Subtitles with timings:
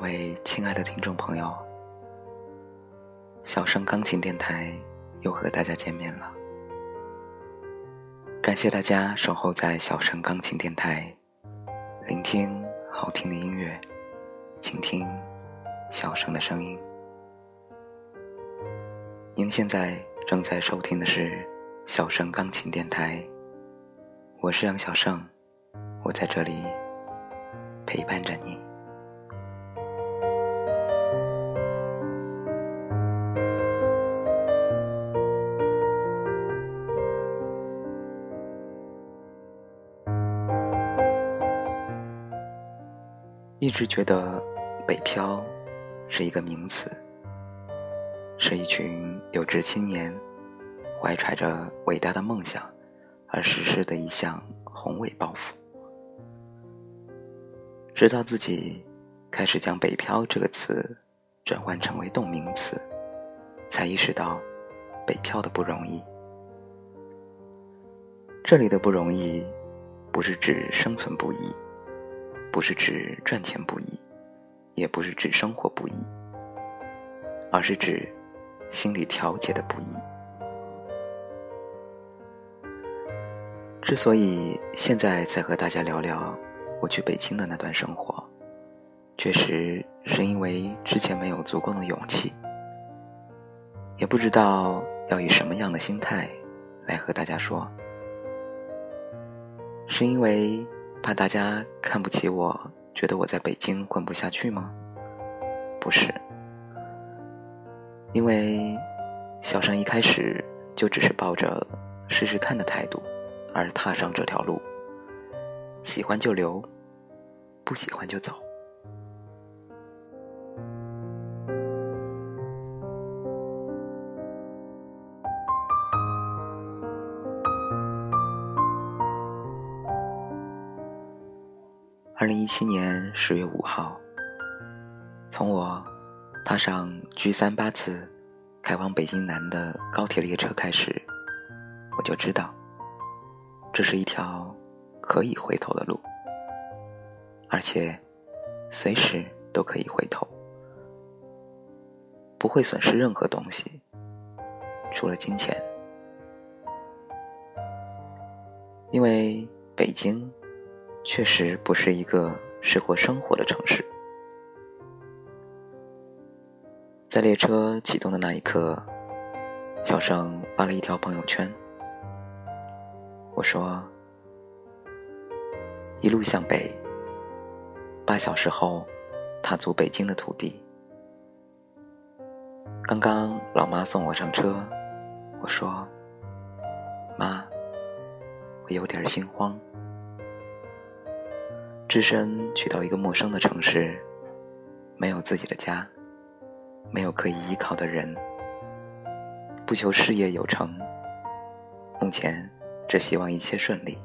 [0.00, 1.52] 各位亲爱的听众朋友，
[3.42, 4.72] 小声钢琴电台
[5.22, 6.32] 又和大家见面了。
[8.40, 11.12] 感谢大家守候在小声钢琴电台，
[12.06, 13.76] 聆听好听的音乐，
[14.60, 15.04] 倾听
[15.90, 16.78] 小声的声音。
[19.34, 21.44] 您现在正在收听的是
[21.86, 23.20] 小声钢琴电台，
[24.40, 25.20] 我是杨小胜，
[26.04, 26.54] 我在这里
[27.84, 28.67] 陪伴着你。
[43.68, 44.42] 一直觉得
[44.88, 45.44] “北漂”
[46.08, 46.90] 是一个名词。
[48.38, 50.10] 是一群有志青年，
[50.98, 52.62] 怀揣着伟大的梦想
[53.26, 55.54] 而实施的一项宏伟抱负。
[57.94, 58.82] 直到自己
[59.30, 60.96] 开始将“北漂”这个词
[61.44, 62.80] 转换成为动名词，
[63.68, 64.40] 才意识到
[65.06, 66.02] 北漂的不容易。
[68.42, 69.44] 这里的不容易，
[70.10, 71.54] 不是指生存不易，
[72.52, 74.00] 不是指赚钱不易，
[74.74, 76.06] 也不是指生活不易，
[77.50, 78.08] 而是指。
[78.70, 79.96] 心理调节的不易。
[83.80, 86.38] 之所以现在在和大家聊聊
[86.78, 88.22] 我去北京的那段生活，
[89.16, 92.30] 确实是因为之前没有足够的勇气，
[93.96, 96.28] 也不知道要以什么样的心态
[96.84, 97.66] 来和大家说。
[99.86, 100.62] 是因为
[101.02, 102.58] 怕大家看不起我，
[102.94, 104.70] 觉得我在北京混不下去吗？
[105.80, 106.12] 不是。
[108.12, 108.76] 因为
[109.40, 110.44] 小生一开始
[110.74, 111.66] 就只是抱着
[112.08, 113.02] 试试看的态度
[113.54, 114.60] 而踏上这条路，
[115.82, 116.62] 喜欢就留，
[117.64, 118.34] 不喜欢就走。
[132.28, 133.98] 零一七年十月五号，
[135.30, 135.82] 从我。
[136.44, 138.10] 踏上 G 三八次
[138.62, 140.90] 开往北京南的高铁列车开始，
[141.98, 142.54] 我就知道，
[143.70, 144.54] 这是一条
[145.02, 146.00] 可以回头的路，
[147.50, 147.98] 而且
[148.70, 149.22] 随时
[149.52, 150.26] 都可以回头，
[152.38, 153.82] 不会损失任何东西，
[154.94, 155.54] 除了金钱，
[158.90, 159.46] 因为
[159.76, 160.32] 北京
[161.10, 162.30] 确实不是一个
[162.60, 163.82] 适合生活的城市。
[167.08, 168.78] 在列车启动的那一刻，
[169.82, 171.50] 小盛发了一条朋友圈。
[173.34, 173.82] 我说
[176.02, 176.70] ：“一路向北，
[178.04, 178.86] 八小时后
[179.42, 180.62] 踏足北京的土地。”
[182.86, 184.62] 刚刚老妈送我上车，
[185.40, 185.88] 我说
[187.18, 187.42] ：“妈，
[188.64, 189.58] 我有点心慌，
[191.88, 193.98] 只身去到一个陌生的城市，
[194.96, 195.86] 没有自己的家。”
[196.90, 198.16] 没有可以依靠的人，
[199.66, 200.74] 不求事业有成，
[202.00, 202.48] 目前
[202.88, 203.98] 只希望一切顺利。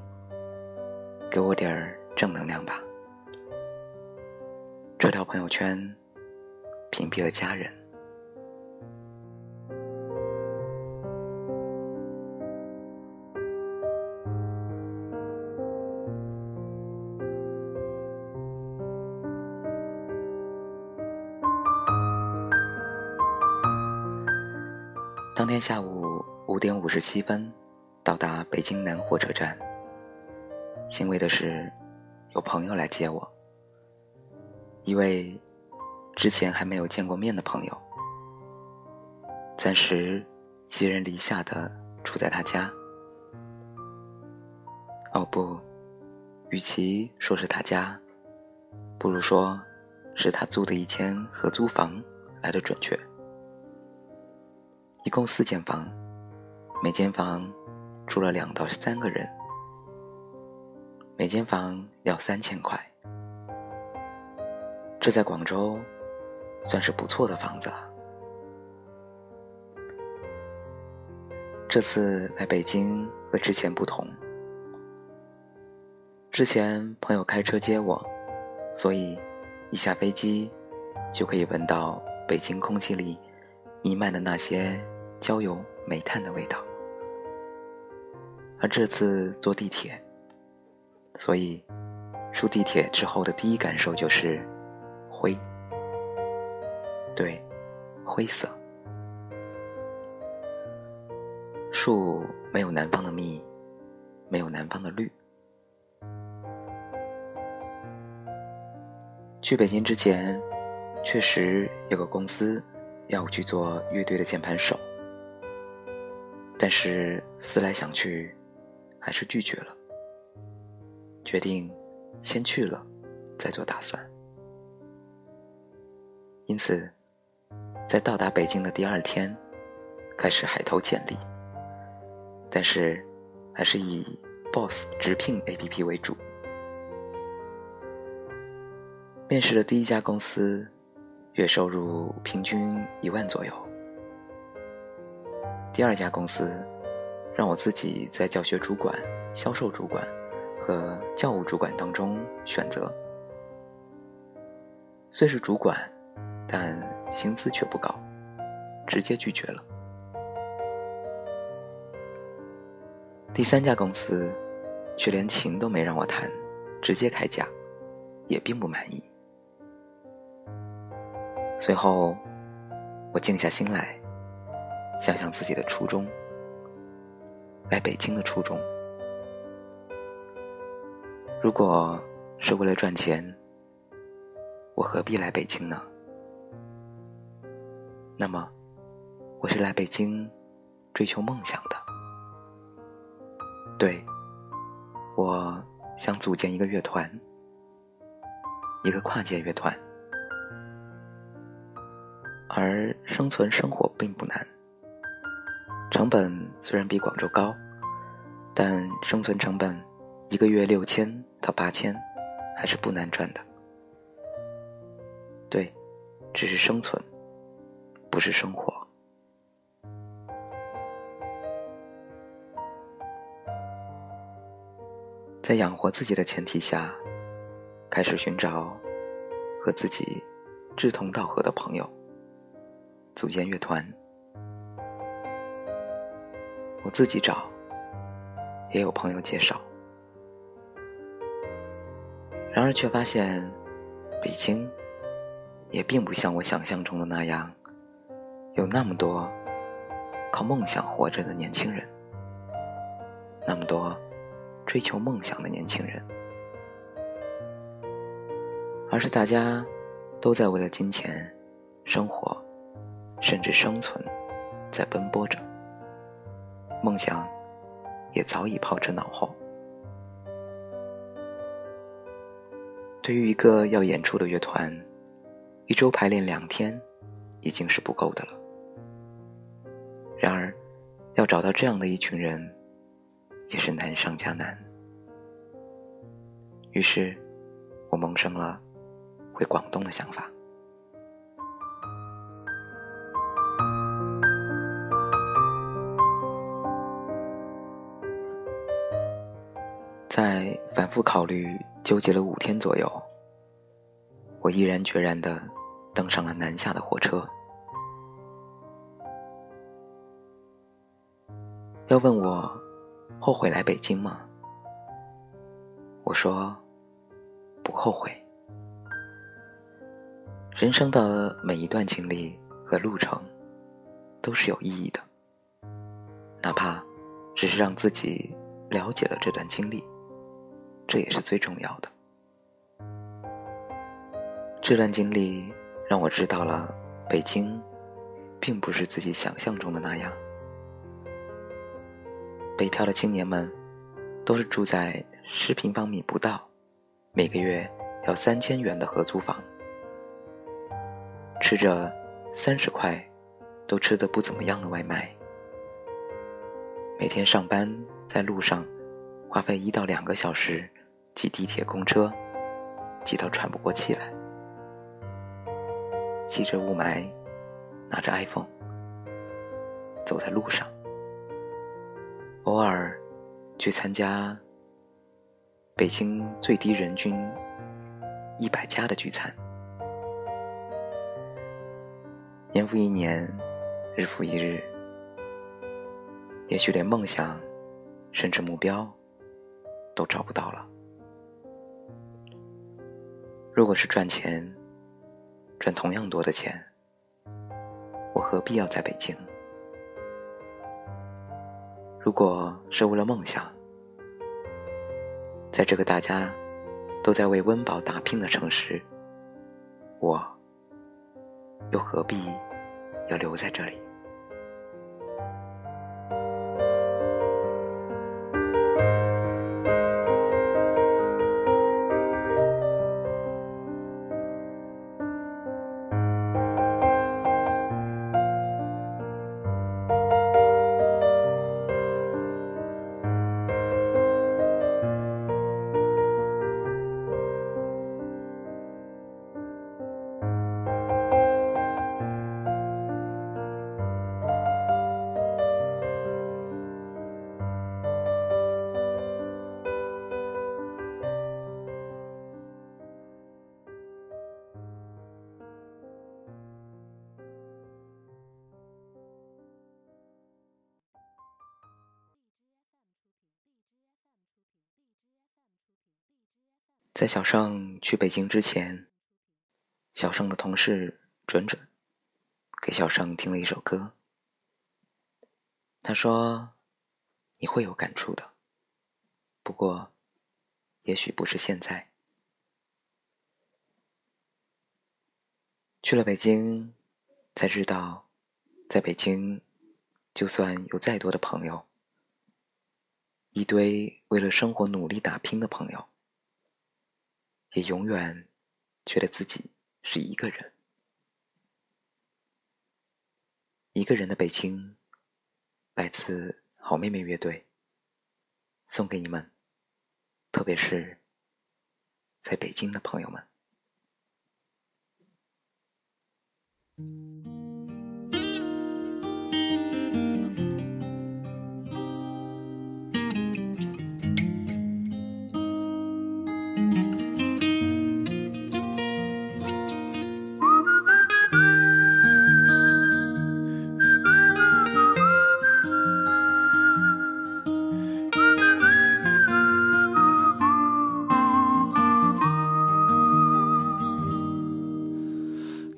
[1.32, 2.82] 给我点儿正能量吧。
[5.00, 5.78] 这条朋友圈
[6.92, 7.72] 屏蔽了家人。
[25.44, 27.52] 当天下午五点五十七分，
[28.02, 29.60] 到达北京南火车站。
[30.90, 31.70] 欣慰的是，
[32.34, 33.30] 有朋友来接我，
[34.86, 35.38] 一位
[36.16, 37.78] 之前还没有见过面的朋友，
[39.58, 40.26] 暂时
[40.70, 41.70] 寄人篱下的
[42.06, 42.72] 住在他家。
[45.14, 45.60] 哦不，
[46.52, 48.00] 与其说是他家，
[48.98, 49.60] 不如说
[50.16, 52.02] 是他租的一间合租房
[52.42, 52.98] 来的准确。
[55.04, 55.86] 一共四间房，
[56.82, 57.46] 每间房
[58.08, 59.30] 住了两到三个人，
[61.18, 62.80] 每间房要三千块。
[65.02, 65.78] 这在广州
[66.64, 67.90] 算是不错的房子了。
[71.68, 74.08] 这次来北京和之前不同，
[76.32, 78.02] 之前朋友开车接我，
[78.74, 79.20] 所以
[79.70, 80.50] 一下飞机
[81.12, 83.20] 就可以闻到北京空气里
[83.84, 84.82] 弥漫的那些。
[85.24, 86.58] 焦油、煤炭的味道，
[88.60, 89.98] 而这次坐地铁，
[91.16, 91.64] 所以
[92.34, 94.46] 出地铁之后的第一感受就是
[95.10, 95.34] 灰，
[97.16, 97.42] 对，
[98.04, 98.50] 灰色。
[101.72, 103.42] 树没有南方的密，
[104.28, 105.10] 没有南方的绿。
[109.42, 110.38] 去北京之前，
[111.02, 112.62] 确实有个公司
[113.08, 114.78] 要我去做乐队的键盘手，
[116.64, 118.34] 但是思来想去，
[118.98, 119.76] 还是拒绝了，
[121.26, 121.70] 决定
[122.22, 122.82] 先去了
[123.38, 124.02] 再做打算。
[126.46, 126.90] 因此，
[127.86, 129.36] 在到达北京的第二天，
[130.18, 131.18] 开始海投简历。
[132.50, 133.06] 但是，
[133.54, 134.18] 还是以
[134.54, 136.16] Boss 直聘 APP 为主。
[139.28, 140.66] 面试的第一家公司，
[141.34, 143.54] 月收入平均一万左右。
[145.74, 146.52] 第二家公司，
[147.36, 148.96] 让我自己在教学主管、
[149.34, 150.08] 销售主管
[150.62, 152.94] 和教务主管当中选择。
[155.10, 155.76] 虽是主管，
[156.48, 156.80] 但
[157.12, 157.92] 薪资却不高，
[158.86, 159.64] 直接拒绝了。
[163.34, 164.32] 第三家公司，
[164.96, 166.30] 却连情都没让我谈，
[166.84, 167.48] 直接开价，
[168.28, 169.04] 也并不满意。
[171.58, 172.16] 随后，
[173.12, 174.00] 我静下心来，
[175.00, 176.08] 想想自己的初衷，
[177.70, 178.58] 来北京的初衷。
[181.42, 182.02] 如果
[182.38, 183.24] 是为了赚钱，
[184.76, 185.82] 我何必来北京呢？
[188.16, 188.50] 那么，
[189.42, 190.30] 我是来北京
[190.94, 191.76] 追求梦想的。
[193.78, 194.02] 对，
[195.18, 195.62] 我
[195.98, 197.10] 想组建一个乐团，
[198.84, 199.78] 一个跨界乐团，
[202.48, 204.48] 而生存生活并不难。
[205.94, 207.54] 成本虽然比广州高，
[208.56, 209.80] 但生存成本
[210.32, 211.08] 一个月六千
[211.40, 211.96] 到八千，
[212.58, 213.40] 还是不难赚的。
[215.52, 215.72] 对，
[216.34, 217.00] 只是生存，
[218.10, 218.74] 不是生活。
[225.44, 226.92] 在养活自己的前提下，
[227.92, 228.76] 开始寻找
[229.62, 230.24] 和自己
[230.76, 231.88] 志同道合的朋友，
[233.14, 233.88] 组建乐团。
[236.84, 237.50] 我自己找，
[238.72, 239.60] 也有朋友介绍。
[242.52, 243.44] 然而却发现，
[244.22, 244.70] 北京
[245.72, 247.52] 也并不像我想象中的那样，
[248.54, 249.30] 有那么多
[250.32, 251.88] 靠梦想活着的年轻人，
[253.48, 253.96] 那么多。
[254.66, 256.02] 追求梦想的年轻人，
[258.90, 259.64] 而是大家
[260.22, 261.30] 都在为了金钱、
[261.84, 262.42] 生活，
[263.20, 264.02] 甚至生存，
[264.72, 265.38] 在奔波着。
[266.84, 267.28] 梦想
[268.14, 269.34] 也早已抛之脑后。
[273.02, 274.72] 对于一个要演出的乐团，
[275.66, 276.80] 一周排练两天
[277.42, 278.40] 已经是不够的了。
[280.18, 280.54] 然而，
[281.16, 282.54] 要找到这样的一群人。
[283.50, 284.58] 也是难上加难。
[286.72, 287.16] 于是，
[287.92, 288.60] 我萌生了
[289.32, 290.32] 回广东的想法。
[300.16, 302.88] 在反复考虑、纠结了五天左右，
[304.42, 305.42] 我毅然决然的
[305.92, 307.28] 登上了南下的火车。
[311.88, 312.48] 要问我。
[313.20, 314.20] 后悔来北京吗？
[316.04, 316.56] 我说，
[317.64, 318.12] 不后悔。
[320.56, 323.20] 人生的每一段经历和路程，
[324.22, 325.00] 都是有意义的。
[326.44, 326.84] 哪怕
[327.34, 328.36] 只是让自己
[328.70, 329.84] 了解了这段经历，
[330.88, 331.90] 这也是最重要的。
[334.62, 335.52] 这段经历
[335.90, 336.74] 让我知道了，
[337.10, 337.62] 北京，
[338.40, 340.12] 并不是自己想象中的那样。
[342.58, 343.52] 北漂的青年们，
[344.26, 346.48] 都是住在十平方米不到、
[347.12, 347.70] 每个月
[348.08, 349.44] 要三千元的合租房，
[351.42, 351.92] 吃着
[352.34, 353.04] 三十块
[353.68, 355.14] 都吃得不怎么样的外卖，
[357.00, 357.70] 每天上班
[358.08, 358.66] 在路上
[359.28, 360.70] 花费一到两个小时
[361.16, 362.12] 挤地铁、公车，
[363.04, 364.12] 挤到喘不过气来，
[366.28, 367.10] 吸着雾霾，
[367.90, 368.48] 拿着 iPhone，
[370.06, 370.68] 走在路上。
[372.44, 373.00] 偶尔
[373.58, 374.38] 去参加
[375.76, 377.16] 北京最低人均
[378.38, 379.34] 一百家的聚餐，
[382.52, 383.26] 年复一年，
[383.96, 384.62] 日复一日，
[386.50, 387.40] 也许连梦想
[388.12, 388.92] 甚至目标
[389.96, 390.68] 都找不到了，
[393.56, 394.44] 如果是赚钱，
[395.60, 396.60] 赚同样多的钱，
[398.16, 399.16] 我何必要在北京？
[402.00, 403.46] 如果是为了梦想，
[405.52, 406.34] 在这个大家
[407.04, 408.82] 都在为温饱打拼的城市，
[410.00, 410.20] 我
[411.72, 412.26] 又何必
[413.08, 413.83] 要留在这里？
[466.94, 468.88] 在小尚去北京之前，
[469.94, 471.68] 小尚的同事准准
[472.62, 473.94] 给小尚听了一首歌。
[475.82, 476.54] 他说
[477.42, 478.34] ：“你会有感触的，
[479.42, 479.92] 不过，
[480.84, 481.90] 也许不是现在。
[485.82, 486.76] 去了北京，
[487.36, 488.08] 才知道，
[488.70, 489.42] 在北京，
[490.14, 491.66] 就算有再多的朋友，
[493.32, 495.90] 一堆为了生活努力打拼的朋友。”
[497.54, 498.28] 也永远
[498.86, 499.52] 觉得自己
[499.84, 500.54] 是一个人，
[503.74, 504.76] 一个人的北京，
[505.76, 507.46] 来自好妹妹乐队，
[508.66, 509.32] 送给你们，
[510.32, 511.00] 特别是
[512.22, 513.28] 在北京的朋友们。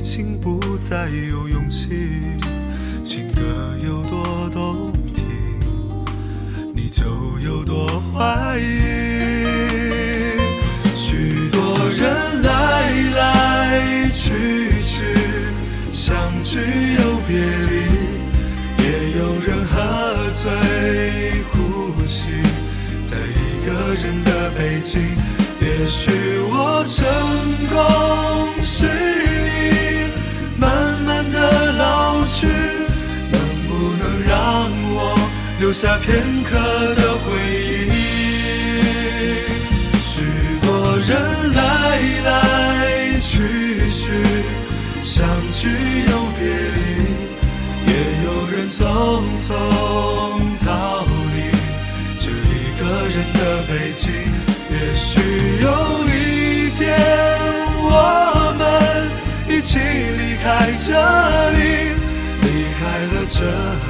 [0.00, 1.88] 已经不再有勇气。
[3.04, 3.42] 情歌
[3.84, 5.26] 有多动听，
[6.74, 7.04] 你就
[7.44, 8.64] 有多怀疑。
[10.96, 15.04] 许多人来来去去，
[15.90, 16.60] 相聚
[16.96, 22.24] 又别离，也有人喝醉哭泣，
[23.04, 25.02] 在一个人的北京。
[25.60, 26.10] 也许
[26.48, 27.06] 我成
[27.68, 28.86] 功失
[35.60, 36.56] 留下片刻
[36.94, 37.36] 的回
[37.84, 37.92] 忆？
[40.00, 40.24] 许
[40.62, 41.60] 多人来
[42.24, 43.36] 来去
[43.90, 44.10] 去，
[45.02, 45.68] 相聚
[46.10, 46.80] 又别离，
[47.86, 47.92] 也
[48.24, 48.80] 有人匆
[49.36, 49.48] 匆
[50.64, 51.38] 逃离
[52.18, 54.10] 这一个人的北京。
[54.70, 55.20] 也许
[55.60, 55.68] 有
[56.08, 56.80] 一天，
[57.76, 57.86] 我
[58.56, 58.64] 们
[59.46, 60.88] 一起离开这
[61.50, 61.58] 里，
[62.40, 62.46] 离
[62.80, 62.80] 开
[63.12, 63.89] 了这里，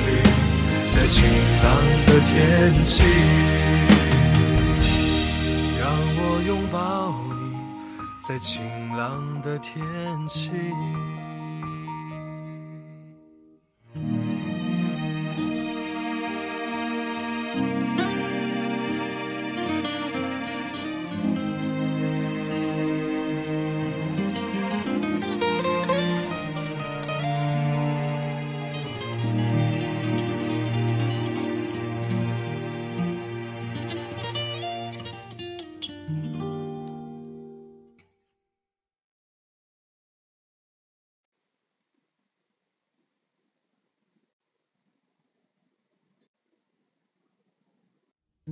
[1.11, 1.25] 晴
[1.61, 1.67] 朗
[2.05, 3.03] 的天气，
[5.77, 7.43] 让我拥抱你，
[8.21, 8.61] 在晴
[8.95, 9.75] 朗的天
[10.29, 10.51] 气。
[48.41, 48.51] 感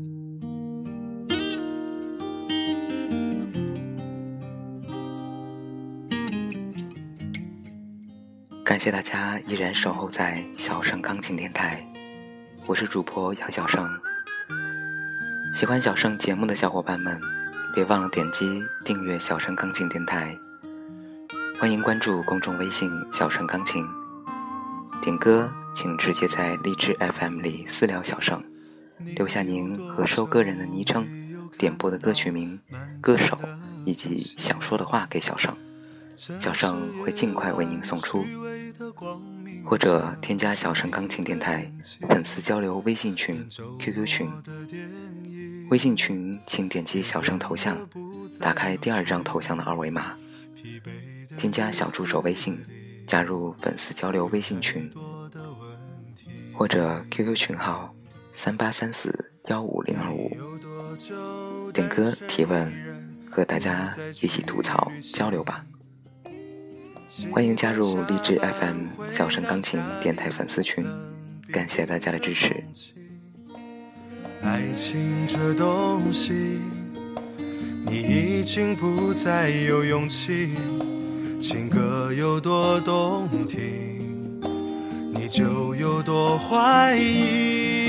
[8.80, 11.84] 谢大家依然守候在小盛钢琴电台，
[12.68, 13.90] 我是主播杨小盛。
[15.56, 17.20] 喜欢小盛节目的小伙伴们，
[17.74, 20.38] 别忘了点击订阅小盛钢琴电台。
[21.60, 23.84] 欢迎关注公众微信“小盛钢琴”，
[25.02, 28.44] 点歌请直接在荔枝 FM 里私聊小盛，
[29.16, 31.08] 留下您和收歌人的昵称、
[31.58, 32.60] 点播的歌曲名、
[33.02, 33.38] 歌手
[33.86, 35.56] 以及想说的话给小盛，
[36.40, 38.26] 小盛会尽快为您送出。
[39.66, 41.72] 或者添加小盛钢琴电台
[42.10, 44.30] 粉丝交流微信群、QQ 群。
[45.70, 47.78] 微信群请点击小盛头像，
[48.40, 50.16] 打开第二张头像的二维码，
[51.38, 52.58] 添加小助手微信，
[53.06, 54.92] 加入粉丝交流微信群。
[56.54, 57.94] 或者 QQ 群号
[58.42, 60.32] 三八三四幺五零二五。
[61.74, 62.72] 点歌提问，
[63.30, 65.66] 和大家一起吐槽交流吧。
[67.34, 70.86] 欢迎加入励志 FM 小声钢琴电台粉丝群，
[71.52, 72.64] 感谢大家的支持。
[74.42, 76.62] 爱情这东西，
[77.86, 80.56] 你已经不再有勇气。
[81.42, 84.40] 情歌有多动听，
[85.14, 87.89] 你就有多怀疑。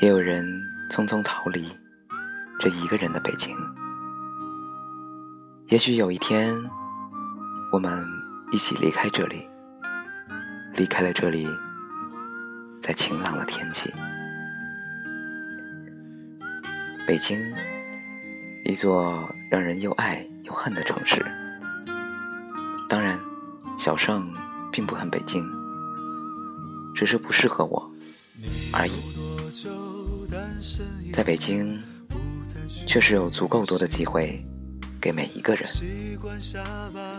[0.00, 0.46] 也有人
[0.90, 1.68] 匆匆逃离
[2.60, 3.56] 这一个人的北京。
[5.66, 6.56] 也许有一天，
[7.72, 8.06] 我们
[8.52, 9.48] 一起离开这里，
[10.76, 11.48] 离开了这里，
[12.80, 13.92] 在晴朗的天气。
[17.04, 17.36] 北京，
[18.66, 21.24] 一座让人又爱又恨的城市。
[22.88, 23.18] 当然，
[23.76, 24.32] 小盛
[24.70, 25.44] 并不恨北京，
[26.94, 27.90] 只是不适合我
[28.72, 28.92] 而已。
[31.12, 31.80] 在北京，
[32.86, 34.44] 确实有足够多的机会
[35.00, 35.66] 给每一个人，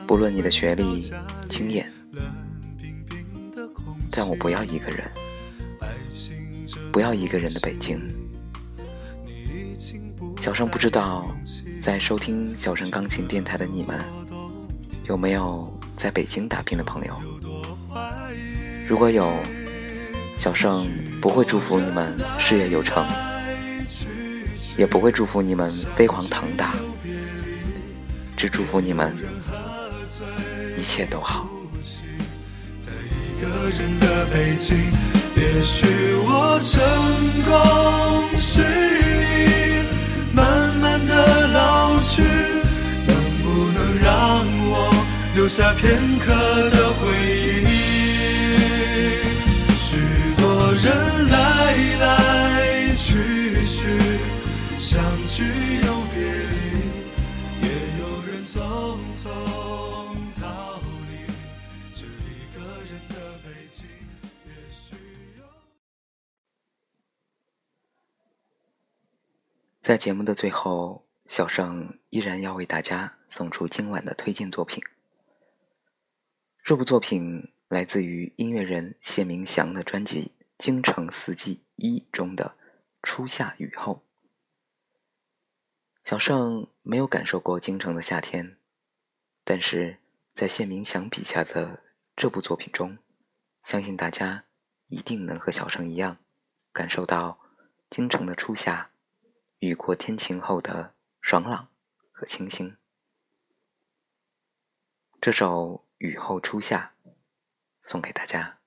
[0.06, 1.12] 不论你的学历、
[1.48, 1.92] 经验，
[4.12, 5.10] 但我不要一个人，
[6.92, 8.00] 不要一个人的北京。
[10.40, 11.30] 小生不知道，
[11.82, 14.00] 在收听小生钢琴电台的你们，
[15.06, 17.14] 有没有在北京打拼的朋友？
[18.88, 19.34] 如果有，
[20.38, 20.88] 小生
[21.22, 23.06] 不会祝福你们事业有成，
[24.78, 26.74] 也不会祝福你们飞黄腾达，
[28.38, 29.16] 只祝福你们
[30.78, 31.48] 一切都好。
[35.36, 35.86] 也许
[36.26, 36.82] 我成
[37.44, 38.64] 功是。
[40.32, 44.74] 慢慢的老去，能不能让我
[45.36, 46.34] 留下片刻
[46.70, 47.12] 的回
[47.64, 47.69] 忆？
[69.90, 74.84] 在节目的最后，小盛依然要为大家送出今晚的推荐作品。
[76.64, 82.56] 这部作品来自于音乐人谢明祥的专辑《京城四季一》中的
[83.02, 84.04] 《初夏雨后》。
[86.08, 88.58] 小盛没有感受过京城的夏天，
[89.44, 89.98] 但是
[90.36, 91.82] 在谢明祥笔下的
[92.16, 93.00] 这部作品中，
[93.64, 94.44] 相信大家
[94.90, 96.20] 一定能和小盛一样，
[96.72, 97.40] 感受到
[97.90, 98.92] 京城的初夏。
[99.60, 101.68] 雨过天晴后的爽朗
[102.14, 102.78] 和清新，
[105.20, 106.96] 这首《雨后初夏》
[107.82, 108.59] 送给大家。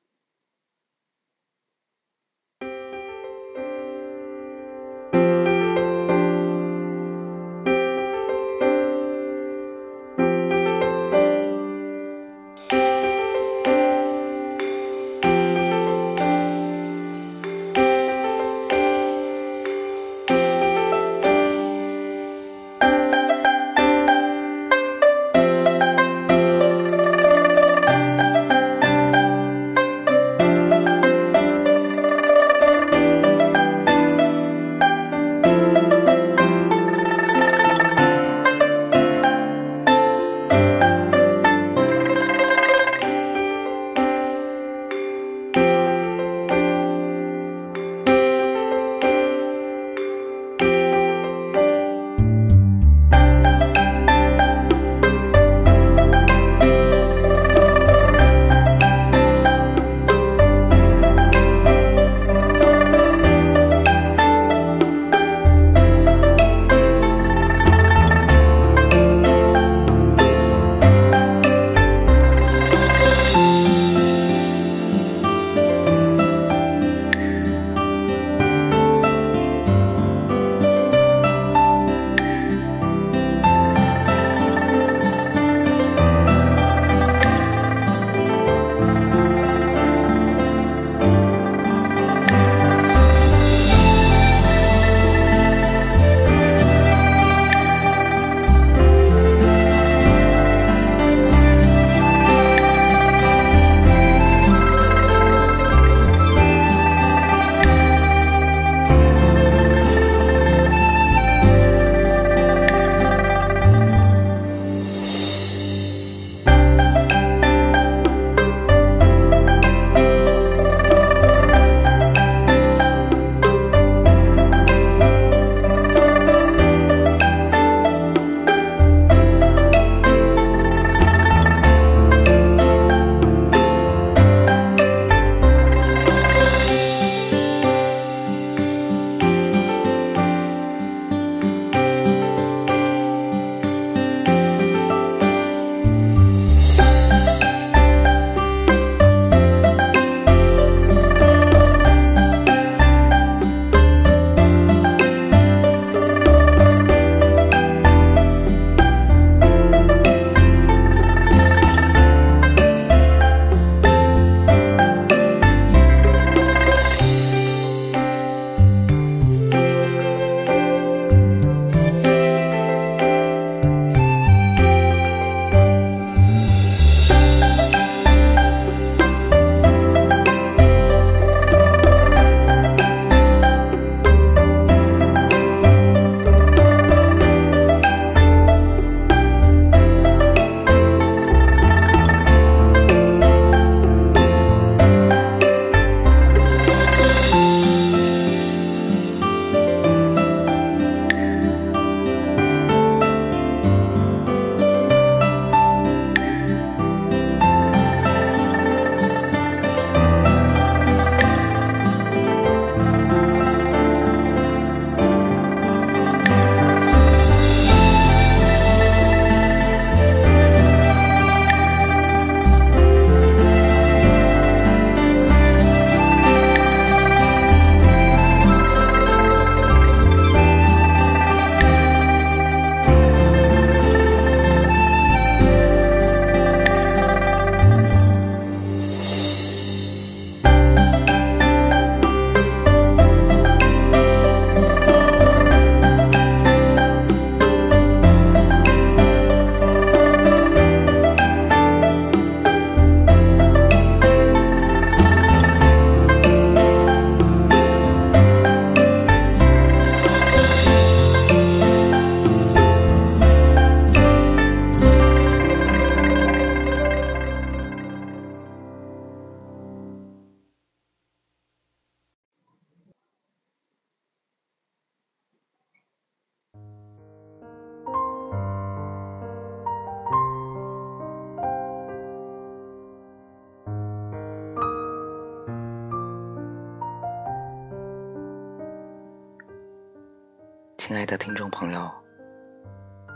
[290.78, 291.88] 亲爱的听众朋友，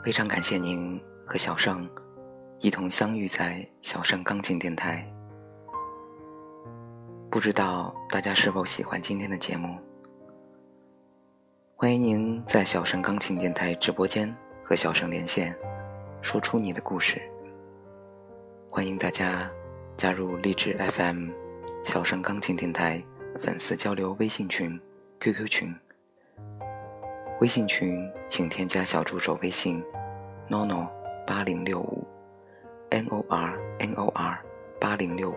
[0.05, 1.89] 非常感谢您和小盛
[2.61, 5.05] 一同相遇在小盛钢琴电台。
[7.31, 9.77] 不知道大家是否喜欢今天的节目？
[11.75, 14.33] 欢迎您在小盛钢琴电台直播间
[14.65, 15.55] 和小盛连线，
[16.23, 17.21] 说出你的故事。
[18.71, 19.51] 欢迎大家
[19.97, 21.31] 加入励志 FM
[21.85, 23.03] 小盛钢琴电台
[23.43, 24.81] 粉丝交流微信群、
[25.19, 25.75] QQ 群。
[27.41, 29.85] 微信群请添加小助手微信
[30.49, 30.89] “nono
[31.27, 32.03] 八零六五
[32.89, 34.43] n o r n o r
[34.81, 35.37] 八零六五”，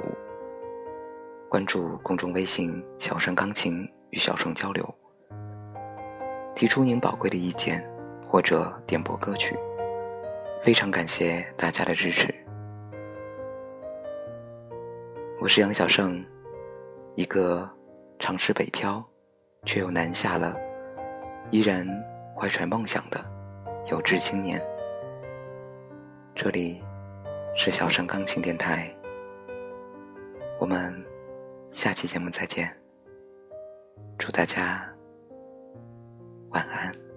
[1.50, 4.96] 关注公众微信“小盛钢琴”与小盛交流，
[6.56, 7.86] 提出您宝贵的意见
[8.26, 9.58] 或者点播歌曲。
[10.64, 12.34] 非常感谢大家的支持。
[15.42, 16.26] 我是杨小盛，
[17.16, 17.70] 一个
[18.20, 19.04] 尝试北漂
[19.66, 20.56] 却又南下了。
[21.52, 21.88] 依然
[22.36, 23.20] 怀揣梦想的
[23.90, 24.62] 有志青年。
[26.36, 26.84] 这里
[27.56, 28.94] 是小声钢琴电台，
[30.60, 30.94] 我们
[31.72, 32.72] 下期节目再见。
[34.18, 34.88] 祝大家
[36.52, 37.09] 晚安。